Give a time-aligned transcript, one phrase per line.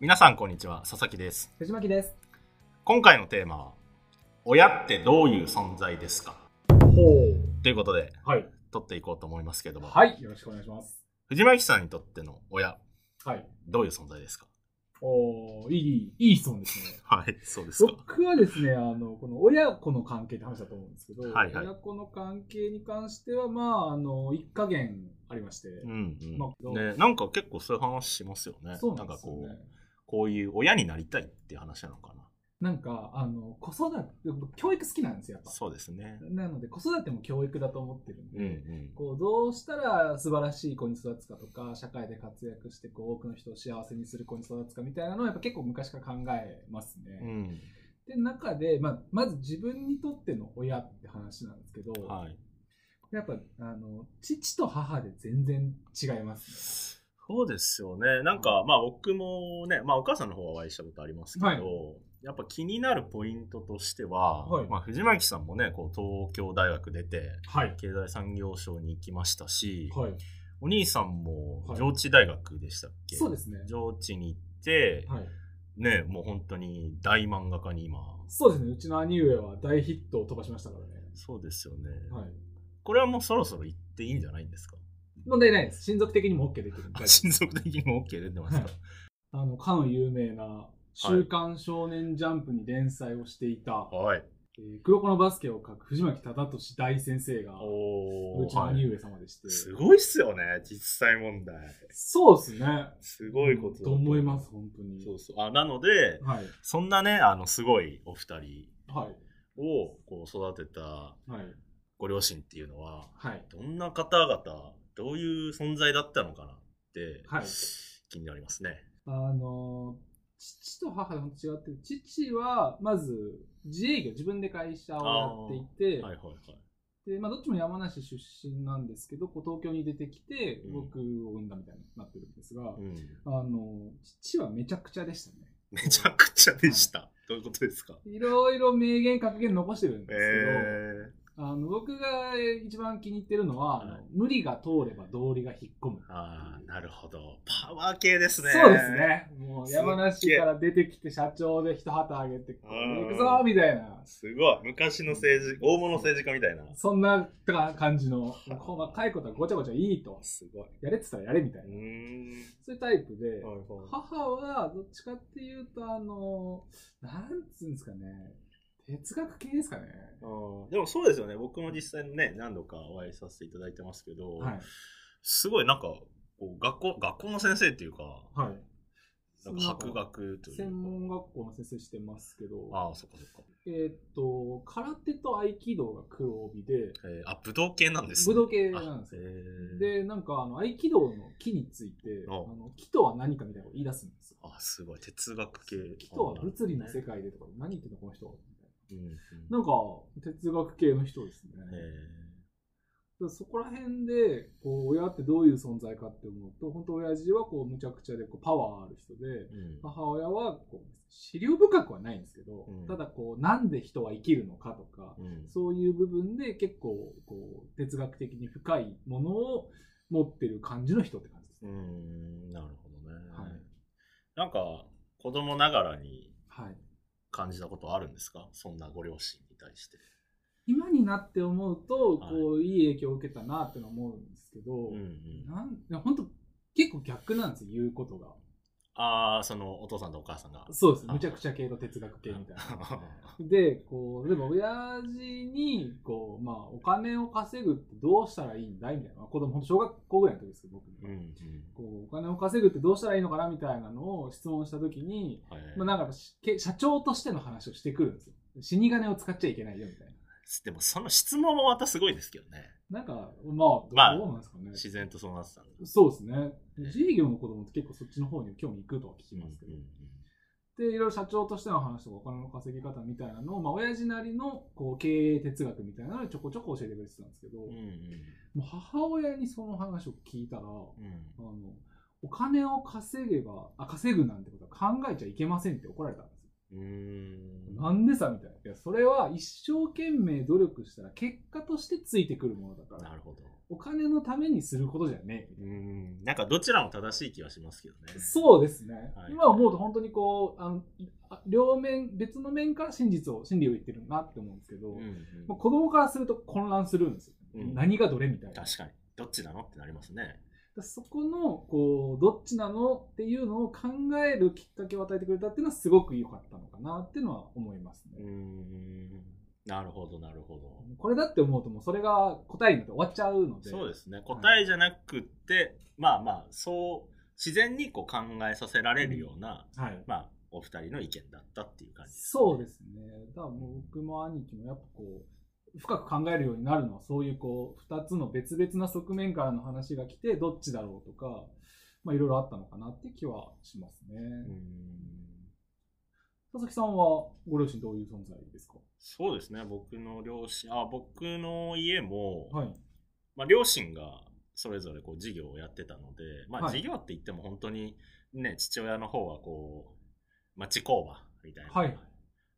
[0.00, 2.14] 皆さんこんにちは佐々木です藤巻です。
[2.84, 3.72] 今回のテーマは
[4.44, 6.36] 親ってどういう存在ですか？
[6.70, 6.76] ほ
[7.64, 8.30] ということでう。
[8.30, 8.46] はい。
[8.70, 10.16] 撮っていこうと思いますけども、はい。
[10.22, 11.02] よろしくお願いします。
[11.26, 12.76] 藤巻さんにとっての親
[13.24, 13.44] はい。
[13.66, 14.46] どういう存在ですか？
[15.00, 17.00] おーいい、いい質問ですね。
[17.02, 29.77] はいそうですか僕はですね、あの、この親子の関係って話だと思うんですけど、はいはい親子の関係に関しては、まあ、あの、一加減ありまして、うんうん、まあね、なんか結構そういう話しますよねそうなんですよねかこう。
[30.08, 32.24] こういう親になりたいっていう話なのかな。
[32.60, 35.50] なんか、あの、子育て、教育好きなんですよ、やっぱ。
[35.50, 36.18] そうですね。
[36.30, 38.46] なので、子育ても教育だと思ってるんで、うんう
[38.86, 38.88] ん。
[38.96, 47.20] こうどうしたら素晴らしい子に育つかとか社会で活躍してこう多くの人を幸せにする子に育つかみたいなのはやっぱ結構昔から考えますね。
[47.22, 47.60] うん。
[48.08, 52.36] で中で、まあ、まず自分にとっての親って話なんですけど、はい。
[53.12, 56.97] やっぱあの父と母で全然違います
[57.28, 58.22] そうですよね。
[58.22, 61.60] なんか、まあ僕もね、まあお母さんの方はお会いしたことありますけど、はい
[62.20, 67.28] やっぱ気になるポイントとしては、はいまあ藤巻さんもね、こう東京大学出て、ね。
[67.46, 67.76] はい。
[67.80, 70.16] 経済産業省に行きましたし、はい。
[70.60, 73.60] お兄さんもはい上智大学でしたっけ、そうですね。
[73.66, 75.28] 上智に行って、はい。
[75.76, 78.72] ね、もう本当に大漫画家に今、そうですね。
[78.72, 81.08] うちの兄上は大ヒットを飛ばしましたからね。
[81.14, 81.90] そうですよね。
[82.10, 82.24] はい。
[82.82, 84.76] これはもうそろそろ行っていいんじゃないんですか？
[85.28, 85.84] 問題ないです。
[85.84, 87.06] 親族的にも OK できるんで。
[87.06, 88.72] 親族的にも OK 出てますか、はい
[89.30, 94.18] あの、かの有名な、週刊少年ジャンプに連載をしていた、はい。
[94.18, 94.38] えー
[94.82, 99.48] 黒子のバスケを描く藤巻忠俊大先生が、おーうちの兄上様でして。
[99.50, 101.54] すごいっすよね、実際問題。
[101.90, 102.88] そうですね。
[103.00, 105.00] すごいことだと思います、本当に。
[105.00, 105.40] そうそう。
[105.40, 106.44] あ、なので、はい。
[106.62, 109.16] そんなね、あの、すごいお二人はい。
[109.60, 111.54] をこう育てたはい。
[111.96, 113.44] ご両親っていうのは、はい。
[113.50, 116.56] どんな方々、どういう存在だったのかなっ
[116.92, 117.44] て、はい
[118.10, 118.70] 気になりますね。
[119.06, 120.08] あのー
[120.40, 121.78] 父と母が本当違ってる。
[121.82, 127.10] 父は、まず、自営業、自分で会社をやっていて、はいはいはい。
[127.10, 132.94] で、まあ、どっちも山梨出身なんですけど、こう東京に出てきてうん、僕を産んだみたいになってるんですが、うん。
[133.24, 133.90] あの、
[134.22, 135.50] 父はめちゃくちゃでしたね。
[135.72, 137.10] めちゃくちゃでした。
[137.28, 137.98] どういうことですか？
[138.06, 142.32] いろいろ名言格言残してるんですけど、えあの僕が
[142.66, 145.98] 一番気に入ってるのは、無理が通れば道理が引っ込む。
[145.98, 147.38] ー、ああ、なるほど。
[147.46, 148.50] パワー系ですね。
[148.50, 148.90] そうです。
[148.90, 149.30] ね。
[149.38, 154.58] もう山梨から出てきて社長で一旗あげて、行くぞみたいな、すごい。
[154.64, 156.64] 昔の政治、大物政治家みたいな。
[156.74, 157.28] そんな
[157.76, 160.18] 感じの、細かいことはごちゃごちゃいいと。
[160.22, 160.66] すごい。
[160.80, 161.72] やれって言ったらやれみたいうな。
[162.64, 166.64] そういうタイプで、はいはい母はどっちかっていうと、あの、
[167.00, 168.34] なんつうんですかね、
[168.88, 169.84] 哲学系ですかね。
[170.22, 171.36] うんでもそうですよね。
[171.36, 174.60] 僕も実際にね、何度かお会いさせていただいてますけど、はい。
[175.22, 175.88] すごいなんか、
[176.38, 178.02] こう学校、学校の先生っていうか、
[178.34, 178.56] はい。
[179.44, 180.62] なんか博学というか。
[180.64, 183.42] 専門学校の先生してますけど、ああ、そっかそっか。
[183.66, 188.34] えーっと、空手と合気道が黒帯で、えー、あ、武道系なんですね。
[188.34, 189.22] 武道系なんですよ。
[189.22, 194.38] よで、なんか、あの、合気道の木について、あおの木とは何かみたいなことを言い出すんですよ。
[194.42, 195.00] あ、すごい。
[195.00, 195.76] 哲学系。
[195.98, 197.08] 木とは物理の世界。
[197.08, 198.26] 界でとか、何言ってんのこの人
[198.90, 199.58] な。
[199.58, 199.70] なんか、
[200.22, 201.52] 哲学系の人ですね。
[203.28, 219.70] そこら辺で、こう、親ってどういう存在かって思うと、本当親父はこう、むちゃくちゃでこうパワーある人で、ーうん母親はこう、資料深くはないんですけど、うんただこう、なんで人は生きるのかとか、うんそういう部分で結構こう哲学的に深いものを
[220.10, 221.72] 持ってる感じの人って感じですうね。
[221.72, 223.16] ん、なるほどね。
[223.36, 223.60] はい
[224.36, 224.86] なんか、
[225.20, 226.76] 子供ながらにはい、
[227.38, 228.48] 感じたことあるんですか？
[228.52, 229.98] そんなご両親に対して。
[230.66, 235.46] 今になって思うとはいこういい影響を受けたなって思うんですけど、うんうん。
[235.46, 236.26] なんいや本当
[236.74, 238.34] 結構逆なんですよ言うことが。
[239.00, 240.66] ああ、そのお父さんとお母さんが。
[240.72, 242.62] そうですあむちゃくちゃ系と哲学系みたいな。
[242.80, 243.00] あ
[243.38, 251.32] でこう例えば親父にこう、まあ、お金を稼ぐってどうしたらいいんだいみたいな、まあ子供小学校ぐらいの時ですけど僕うんうん。
[251.74, 258.34] こうお金を稼ぐってどうしたらいいのかなみたいなのを質問した時にはいまあ、なんか社長としての話をしてくるんですよ。
[258.60, 260.12] 死金を使っちゃいけないよみたいな。
[260.64, 262.64] でもその質問もまたすごいですけどね。
[262.90, 263.66] なんか、ま
[264.02, 264.70] あ、どうなんですかね。
[264.70, 265.62] 自然とそうなってた。
[265.84, 266.52] そうですね。
[266.78, 269.72] 自営業の子供って結構そっちの方に興味いくとは聞きうんますけど。
[269.72, 269.82] うん
[270.78, 277.98] で、いろいろ社長としての話とかお金の稼ぎ方みたいなのを、まあ、親父なりのこう経営哲学みたいなのをちょこちょこ教えてくれてたんですけど、うんうん
[278.54, 281.74] もう母親にその話を聞いたら、あうんの
[282.22, 286.37] お金を稼げばあ、稼ぐなんてことは考えちゃいけませんって怒られたんで。
[286.72, 288.56] うーんなんでさみたいな。
[288.56, 293.10] いや、それは一生懸命努力したら結果としてついてくるものだから。
[293.10, 293.38] なるほど。
[293.70, 295.62] お金のためにすることじゃねえ。
[295.62, 296.24] うん。
[296.24, 298.18] なんかどちらも正しい気はしますけどね。
[298.18, 299.12] そうですね。
[299.14, 300.82] はい今思うと本当にこう、あの
[301.30, 305.16] あ両面、別の面から真実を、真理を言ってるなって思うんですけど、うんうん
[305.46, 307.34] まあ、子供からすると混乱するんですよ。
[307.54, 308.62] うん何がどれみたいな。
[308.62, 308.90] 確かに。
[309.16, 310.40] どっちなのってなりますね。
[310.78, 313.88] だそこの、こう、どっちなのっていうのを考
[314.24, 318.18] えるきっかけを与えてくれたっていうのはすごく良かったのかなっていうのは思いますね。
[318.18, 319.22] うーん。
[319.66, 320.82] なるほど、なるほど。
[320.98, 323.68] これだって思うともうそれが答えになって終わっちゃうので。
[323.70, 324.22] そうですね。
[324.24, 330.02] 答えじゃなくって、まあまあ、そう、自然にこう考えさせられるような、はい。
[330.06, 333.26] まあ、お二人の意見だったっていう感じです、そうですね。
[333.34, 335.37] だからもう僕も兄貴もやっぱこう、
[335.76, 341.44] 深く考えるようになるのは、そういうこう、二つの別々な側面からの話が来て、どっちだろうとか、
[342.04, 344.16] まあいろいろあったのかなって気はしますね。
[344.16, 344.98] うーん
[346.50, 348.74] 佐々木さんはご両親どういう存在ですか？
[348.98, 349.64] そうですね。
[349.64, 352.74] 僕の両親、あ、僕の家も、はい。
[353.36, 354.24] まあ、両親が
[354.54, 357.96] それぞれこう事業をやってたので、まあ、はい事業って言っても本当に
[358.32, 359.94] ね、父親の方はこ
[360.56, 361.98] う、町工場みたいな、はい。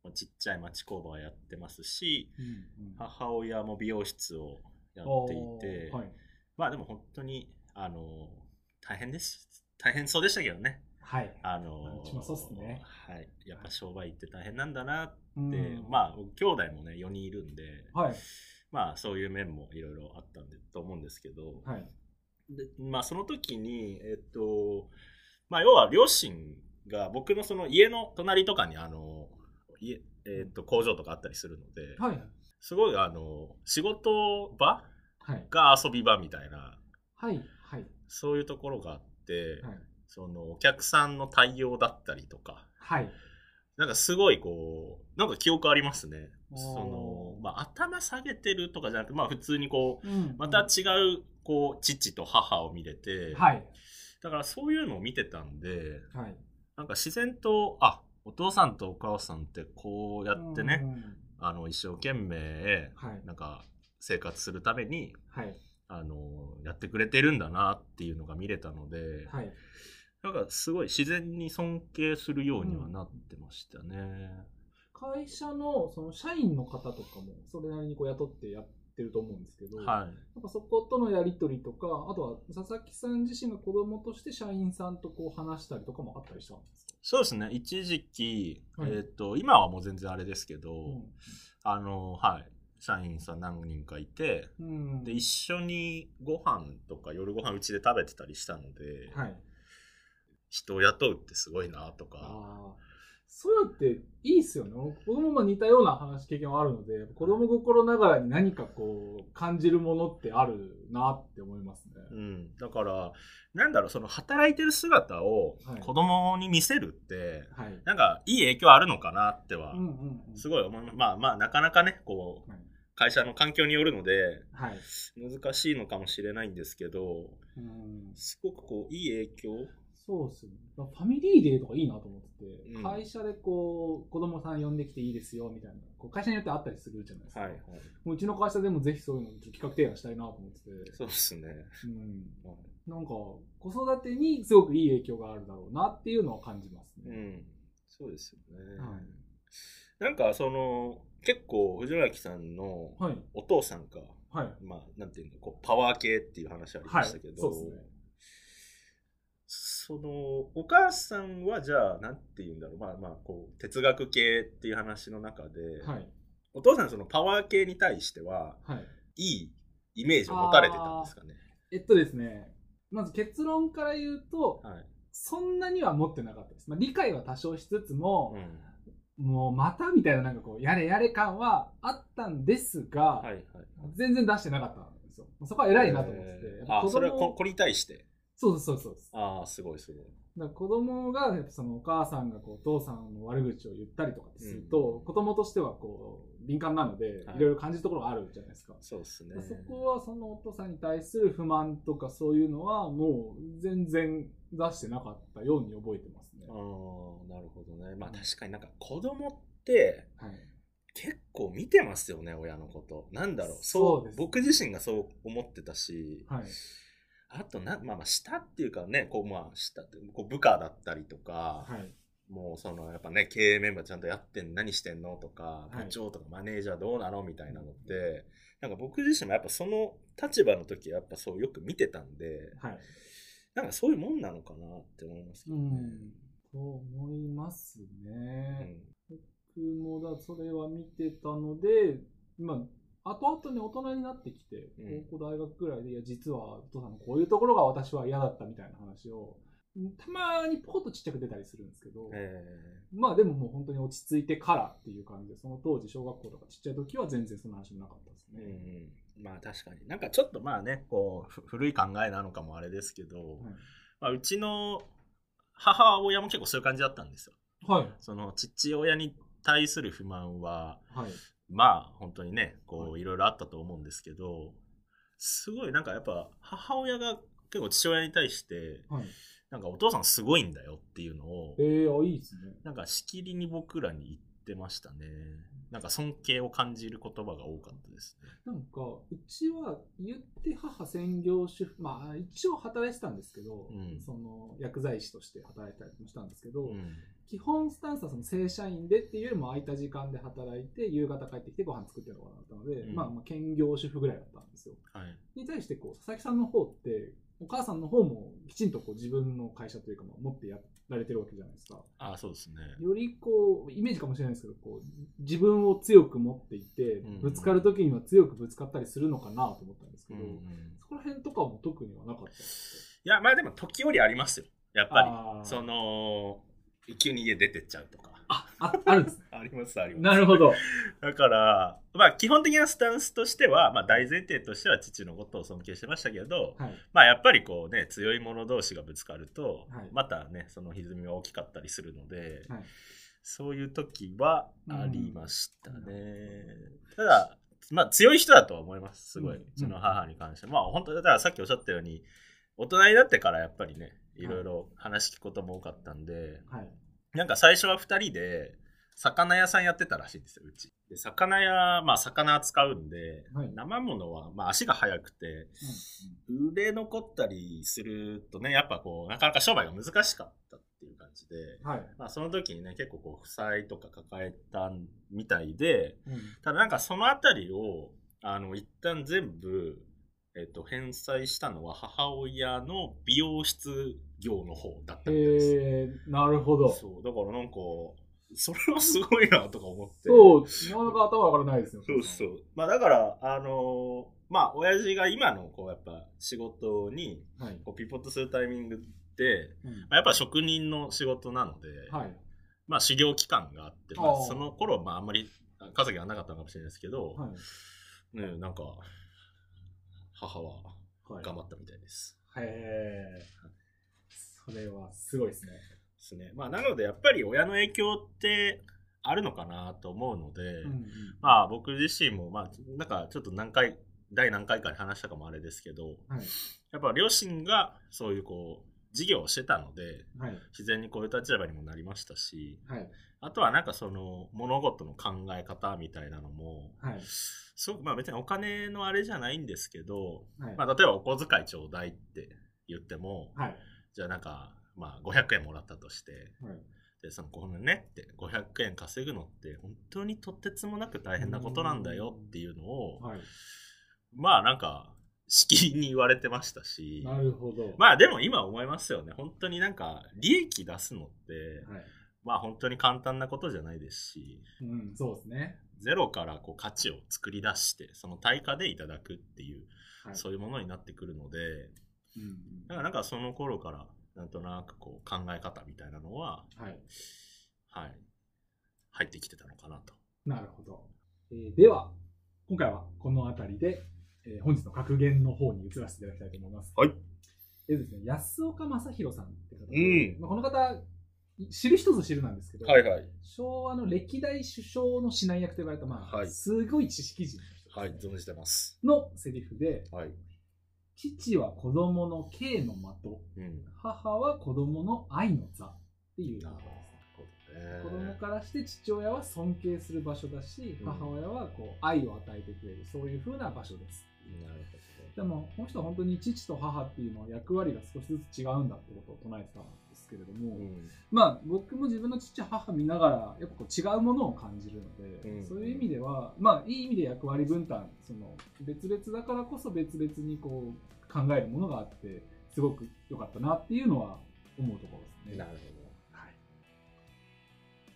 [0.03, 4.61] まあちっちゃい町工場をやってますし、うんうん母親も美容室を
[4.95, 6.11] やっていて、はい。
[6.57, 8.29] まあでも本当に、あの、
[8.81, 9.47] 大変です。
[9.77, 10.83] 大変そうでしたけどね。
[10.99, 11.33] はい。
[11.43, 13.27] あのそうっすねはい。
[13.45, 17.63] やっぱ商売って大変なんだなって、うんまあ、僕兄弟もね、4人いるんで、
[17.93, 18.15] はい。
[18.71, 21.85] まあそういう面もいろいろあったんでと思うんですけど、はい。
[22.49, 24.89] でまあその時に、えっと、
[25.49, 26.55] まあ要は両親
[26.87, 29.27] が僕のその家の隣とかにあの、
[29.81, 32.23] 家えっと工場とかあったりするので、はい。
[32.59, 34.83] すごいあの、仕事場
[35.19, 35.47] はい。
[35.49, 36.77] が遊び場みたいな、
[37.15, 37.43] はい。
[37.63, 37.87] はい。
[38.07, 39.79] そういうところがあって、はい。
[40.07, 43.09] そのお客さんの対応だったりとか、はい。
[43.77, 46.29] なんかすごいこう、なんか記憶ありますね。
[46.53, 50.83] その、まあ頭下げてるとかじゃなくて、まあ普通にこう、うんまた違
[51.15, 53.65] う、こう、父と母を見れて、はい。
[54.21, 56.35] だからそういうのを見てたんで、はい。
[56.77, 63.25] なんか自然と、あ、お父さんとお母さんってこうやってね、うんあの、一生懸命、はい。
[63.25, 63.65] なんか
[63.99, 65.55] 生活するために、はい。
[65.87, 69.51] あの、やってくれてるんだなっていうのが見れたので、はい。
[70.21, 74.29] なんかすごい自然に尊敬するようにはなってましたね。
[74.93, 78.67] 会社のその社員の方とかもそれなりにこう雇ってやっ
[79.01, 79.85] てると思うんですけど、はい。
[79.85, 80.03] な
[80.39, 87.49] んかそことのやり取りとか、あとは佐々木さん自身が子供として社員さんとこう話したりとかもあったりしたんですか、そうですね。
[87.51, 91.03] 一時期、はいえっ、と、今はもう全然あれですけど、うん
[91.63, 92.51] あの、はい。
[92.79, 99.35] 社員さん何人かいて、うんで、一緒にご飯とか夜ご飯うちで食べてたりしたので、はい、
[100.49, 102.75] 人を雇うってすごいなとか、
[103.33, 103.85] そういうのって
[104.23, 104.71] いいっすよね。
[105.05, 111.93] 子供も似たような話経験はあるので、子供心ながらに何かこう感じるものってあるなって思いますね。
[112.11, 112.55] うん。
[112.57, 113.13] だから、
[113.53, 117.81] なんだろう、その働いてる姿をはい子供に見せるって、はい。
[117.85, 119.75] なんかいい影響あるのかなっては。
[120.35, 120.95] すごい思います。
[120.95, 122.59] まあまあ、なかなかね、こう、はい
[122.93, 124.79] 会社の環境によるので、はい。
[125.15, 129.67] 難しいのかもしれないんですけど、うんすごくこう、いい影響
[130.11, 130.51] そうですね。
[130.75, 137.39] ファミリーデーとかいいなと思ってて、うん会社でこう、子供さん呼んできていいですよみたいな、こう会社によってあったりするじゃないですか。
[137.41, 137.59] はいはい。
[138.03, 141.47] もううちの会社でもぜひそういうの企画提案したいなと思ってて、そうですね。
[142.43, 142.57] うん、はい
[142.87, 147.03] なんか子育てにすごくいい影響があるだろうなっていうのを感じますね。
[147.05, 147.45] うん。
[147.87, 148.81] そうですよね。
[148.81, 148.99] はい
[149.99, 153.17] なんか、その、結構、藤村木さんのはい。
[153.35, 154.63] お父さんが、はい。
[154.63, 157.91] まあ、なんていうの、こう、パワー系っていう話ありましたけど、はいそうですね
[159.91, 160.09] その、
[160.55, 166.07] お母さんはじゃあ、なんていうんだろう、まあまあ、こう、哲学系っていう話の中で、はい。
[166.53, 168.85] お父さんそのパワー系に対しては、はい。
[169.17, 171.33] いいイメージを持たれてたんですかね。
[171.71, 172.53] えっとですね、
[172.89, 174.85] まず結論から言うと、はい。
[175.11, 176.69] そんなには持ってなかったです。
[176.69, 178.37] まあ、理解は多少しつつも
[179.19, 179.25] う、ん。
[179.25, 183.43] もうまたみたいななんかこう、やれやれ感はあったんですが、はいはい。
[183.95, 185.27] 全然出してなかったんですよ。
[185.45, 186.39] そこは偉いなと思ってて。
[186.43, 188.05] えーそれはここれに対して？
[188.41, 188.97] そうそうそう。
[189.11, 190.05] ああ、すごいすごい。
[190.35, 198.73] だ子供がそのお母さんがこうお父さんの悪口を言ったりとかすると、子供としてはこう敏感なので、はいいろいろ感じるところがあるじゃないですか。
[198.81, 199.35] そうですね。
[199.43, 206.47] そこはそのお父さんに対する不満とかそういうのはもう全然出してなかったように覚えてますね。
[206.49, 206.55] ああ、
[207.29, 207.95] なるほどね。
[207.95, 210.31] まあ確かになんか子供ってはい。
[210.93, 213.07] 結構見てますよね、親のこと。
[213.11, 213.57] なんだろう。
[213.61, 216.43] そう、僕自身がそう思ってたし、はい。
[217.33, 221.93] あとな、まあまあ下っていうかね、こうまあ下って、こう部下だったりとか、はい。
[222.29, 228.25] もうそのやっぱね、経営メンバーちゃんとやってん、何してんのとか、はい部長とかマネージャーどうなのみたいなのって、
[228.61, 232.77] なんか僕自身もやっぱその立場の時はやっぱそうよく見てたんで、はい。
[233.53, 235.61] なんかそういうもんなのかなって思いますけどね。
[235.63, 236.13] うん。
[236.51, 236.63] そう
[236.99, 238.77] 思いますね。
[239.09, 241.97] 僕もだ、それは見てたので、
[242.37, 242.57] まあ、
[243.03, 249.37] 後々ね、大人になってきて、うん高校大学ぐらいで、いや、実は、お父さんのこういうところが私は嫌だったみたいな話を、
[249.97, 252.43] たまにポコッとちっちゃく出たりするんですけど、え
[252.93, 258.89] まあでももう本当に落ち着いてからっていう感じで、その当時小学校とかちっちゃい時は全然そんな話もなかったですえね。
[259.17, 259.87] うん、まあ確かに。
[259.87, 263.27] なんかちょっとまあね、こう、ふ古い考えなのかもあれですけど、はい
[264.01, 264.81] まあ、うちの
[265.53, 267.33] 母親も結構そういう感じだったんですよ。
[267.67, 267.87] はい。
[268.01, 271.11] その父親に対する不満は、はい。
[271.51, 274.53] まあ本当にね、こはいういろいろあったと思うんですけど、
[275.17, 277.17] すごいなんかやっぱ母親が
[277.51, 279.05] 結構父親に対して、はい。
[279.51, 282.53] なんかお父さんすごいんだよっていうのをえ、ー、あ、いいですね。
[282.63, 285.07] なんかしきりに僕らに言ってましたね。
[285.71, 288.29] なんか尊敬を感じる言葉が多かったですね。
[288.45, 296.95] なんか、うちは言って母専業主婦、まあ一応働いてたんですけど、うんその薬剤師として働いてたりもしたんですけど、うん。
[297.31, 304.75] 基本スタンスはその正社員でっていうよりも空いた時間で働いて、夕方帰ってきてご飯作ってるとかだったので、うんまあまあ兼業主婦ぐらいだったんですよ。
[304.91, 305.39] はい。
[305.39, 310.57] に対してこう佐々木さんの方ってお母さんの方もきちんとこう自分の会社というかまあ持ってや
[310.89, 312.55] られてるわけじゃないですかああ、そうですね。
[312.85, 320.39] よりこうイメージかもしれないですけどこう自分を強く持っていてうんぶつかる時には強くぶつかったりするのかなと思ったんですけど、うんうん
[320.81, 324.45] そこら辺とかも特にはなかったですいや、まあでも時折ありますよ。
[324.73, 325.47] やっぱり。
[325.47, 326.43] その、
[326.97, 328.11] 急に家出てっちゃうとか。
[328.33, 330.01] あああるんですね あります、あります。
[330.03, 330.53] なるほど
[331.01, 342.63] だから、まあ基本的なスタンスとしては、まあ大前提としては父のことを尊敬してましたけど、はいまあやっぱりこうね、強い者同士がぶつかると、はいまたね、その歪みが大きかったりするので、はい
[343.23, 345.83] そういう時はありましたね。
[345.85, 347.37] うんただ、
[347.69, 349.37] まあ強い人だとは思います、すごい。
[349.37, 350.47] うちの母に関して。
[350.47, 352.03] まあ本当だからさっきおっしゃったように、
[352.57, 354.43] 大人になってからやっぱりね、いろい。
[354.43, 356.69] ろ話聞くことも多かったんで、はい。
[357.13, 358.55] なんか最初は2人で
[358.95, 360.71] 魚屋さんやってたらしいんですよ、うち。
[360.89, 363.51] で魚屋、まあ魚扱うんで、はい。
[363.55, 365.47] 生物は、まあ、足が速くて、
[366.29, 374.71] 売れ残ったりするとね、やっぱこう、なかなか商売が難しかったっていう感じで、はい、まあその時にね、結構こう、負債とか抱えた
[375.09, 376.21] みたいで、うん。
[376.43, 379.81] ただなんかそのあたりを、あの、一旦全部、
[380.35, 385.55] えっと、返済したのは母親の美容室業の方だったみたいです。
[385.55, 387.55] えー、なるほどそう、だからなんか、
[388.33, 390.07] それはすごいなとか思って。
[390.07, 391.83] そう、なかなか頭が上がらないですよ。
[391.85, 392.39] そうそう。
[392.55, 397.59] まあだから、あのーまあ、親父が今の、こう、やっぱ、仕事に、はい。
[397.65, 398.77] こう、ピポットするタイミングっ
[399.17, 402.15] て、うんまあ、やっぱ職人の仕事なので、はい。
[402.65, 405.29] まあ、修行期間があって、まあ、その頃、まあ、あんまり
[405.73, 407.27] 稼ぎがなかったのかもしれないですけど、は
[408.13, 408.17] い。
[408.21, 408.77] ね、なんか、
[410.21, 410.53] 母は
[411.09, 411.23] はい。
[411.23, 412.17] 頑張ったみたいです。
[412.37, 413.21] へえ。
[414.45, 415.51] それはすごいですね。
[415.51, 415.57] で
[415.99, 416.31] すね。
[416.35, 418.63] まあ、なので、やっぱり親の影響って
[419.03, 420.85] あるのかなと思うので、うんうん
[421.21, 423.77] まあ、僕自身も、まあ、なんか、ちょっと何回、
[424.13, 425.95] 第何回かに話したかもあれですけど、はい。
[426.71, 430.33] やっぱ両親がそういうこう、事業をしてたので、はい。
[430.51, 432.89] 自然にこういう立場にもなりましたし、はい。
[433.21, 437.01] あとはなんかその物事の考え方みたいなのも、はい。
[437.03, 440.55] すごくまあ別にお金のあれじゃないんですけど、はい。
[440.57, 442.29] まあ例えばお小遣いちょうだいって
[442.67, 443.55] 言っても、はい。
[443.93, 446.61] じゃあなんか、まあ500円もらったとして、はい。
[447.01, 453.19] で、そのごめんねって、500円稼ぐのって本当にとてつもなく大変なことなんだよっていうのを、はい。
[454.15, 454.93] まあなんか、
[455.33, 457.73] しきりに言われてましたし、なるほど。
[457.77, 459.13] まあでも今思いますよね。
[459.15, 461.33] 本当になんか利益出すのって、
[461.71, 461.83] はい。
[462.25, 465.55] まあ本当に簡単なことじゃないですし、うん、そうですね。
[465.79, 469.61] ゼロからこう価値を作り出して、その対価でいただくっていう、
[470.03, 470.15] はい。
[470.17, 476.65] そういうものになってくるので、うんだからなんかその頃からなんとなくこう考え方みたいなのは、うん。
[476.65, 476.79] はい。
[477.69, 477.95] はい、
[478.91, 479.93] 入ってきてたのかなと。
[480.25, 480.89] なるほど。
[481.31, 481.89] えーでは、
[482.49, 483.85] 今回はこの辺りで、
[484.25, 486.73] えー本日の格言の方に移らせていただきたいと思います。
[486.75, 486.93] はい。
[487.69, 490.81] えーですね、安岡正弘さんって方で、うんまあ、この方、
[491.49, 492.83] 知る人ぞ知るなんですけど、はい。
[493.23, 498.77] 昭和の歴代首相の指南役と呼ばれた、まあはいすごい知識人の人ねはい、存じてます。
[498.83, 500.11] のセリフで、はい。
[500.95, 503.63] 父は子供の敬の的、うん。
[503.81, 505.79] 母は子供の愛の座っ
[506.15, 506.59] ていう言葉で
[507.47, 507.81] すね。
[507.83, 514.05] 子供からして父親は尊敬する場所だし、うん母親はこう愛を与えてくれるそういう風な場所です。
[514.39, 514.61] なる
[515.15, 520.63] でも、この人は本当に父と母っていうのは役割が少しずつ違うんだってことを唱えてたんですけれども、ほど。
[520.63, 520.89] うん。
[521.11, 525.45] まあ僕も自分の父母見ながらやっぱこう違うものを感じるので、うん。
[525.45, 532.23] そういう意味ではまあいい意味で役割分担その別々だからこそ別々にこう考えるものがあって
[532.53, 534.17] すごく良かったなっていうのは
[534.57, 535.37] 思うところですね。
[535.37, 535.51] なる
[536.11, 536.35] はい。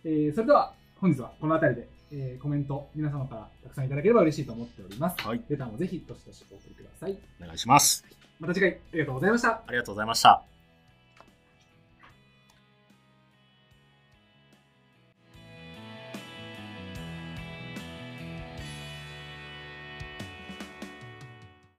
[0.04, 5.26] えーそれでは本日はこの辺りで、えーコメント皆様からたくさんいただければ嬉しいと思っております。
[5.26, 7.16] はいレターもぜひどしどしお送りください。
[7.42, 8.04] お願いします。
[8.38, 9.48] また次回ありがとうございました。
[9.50, 10.55] ありがとうございました。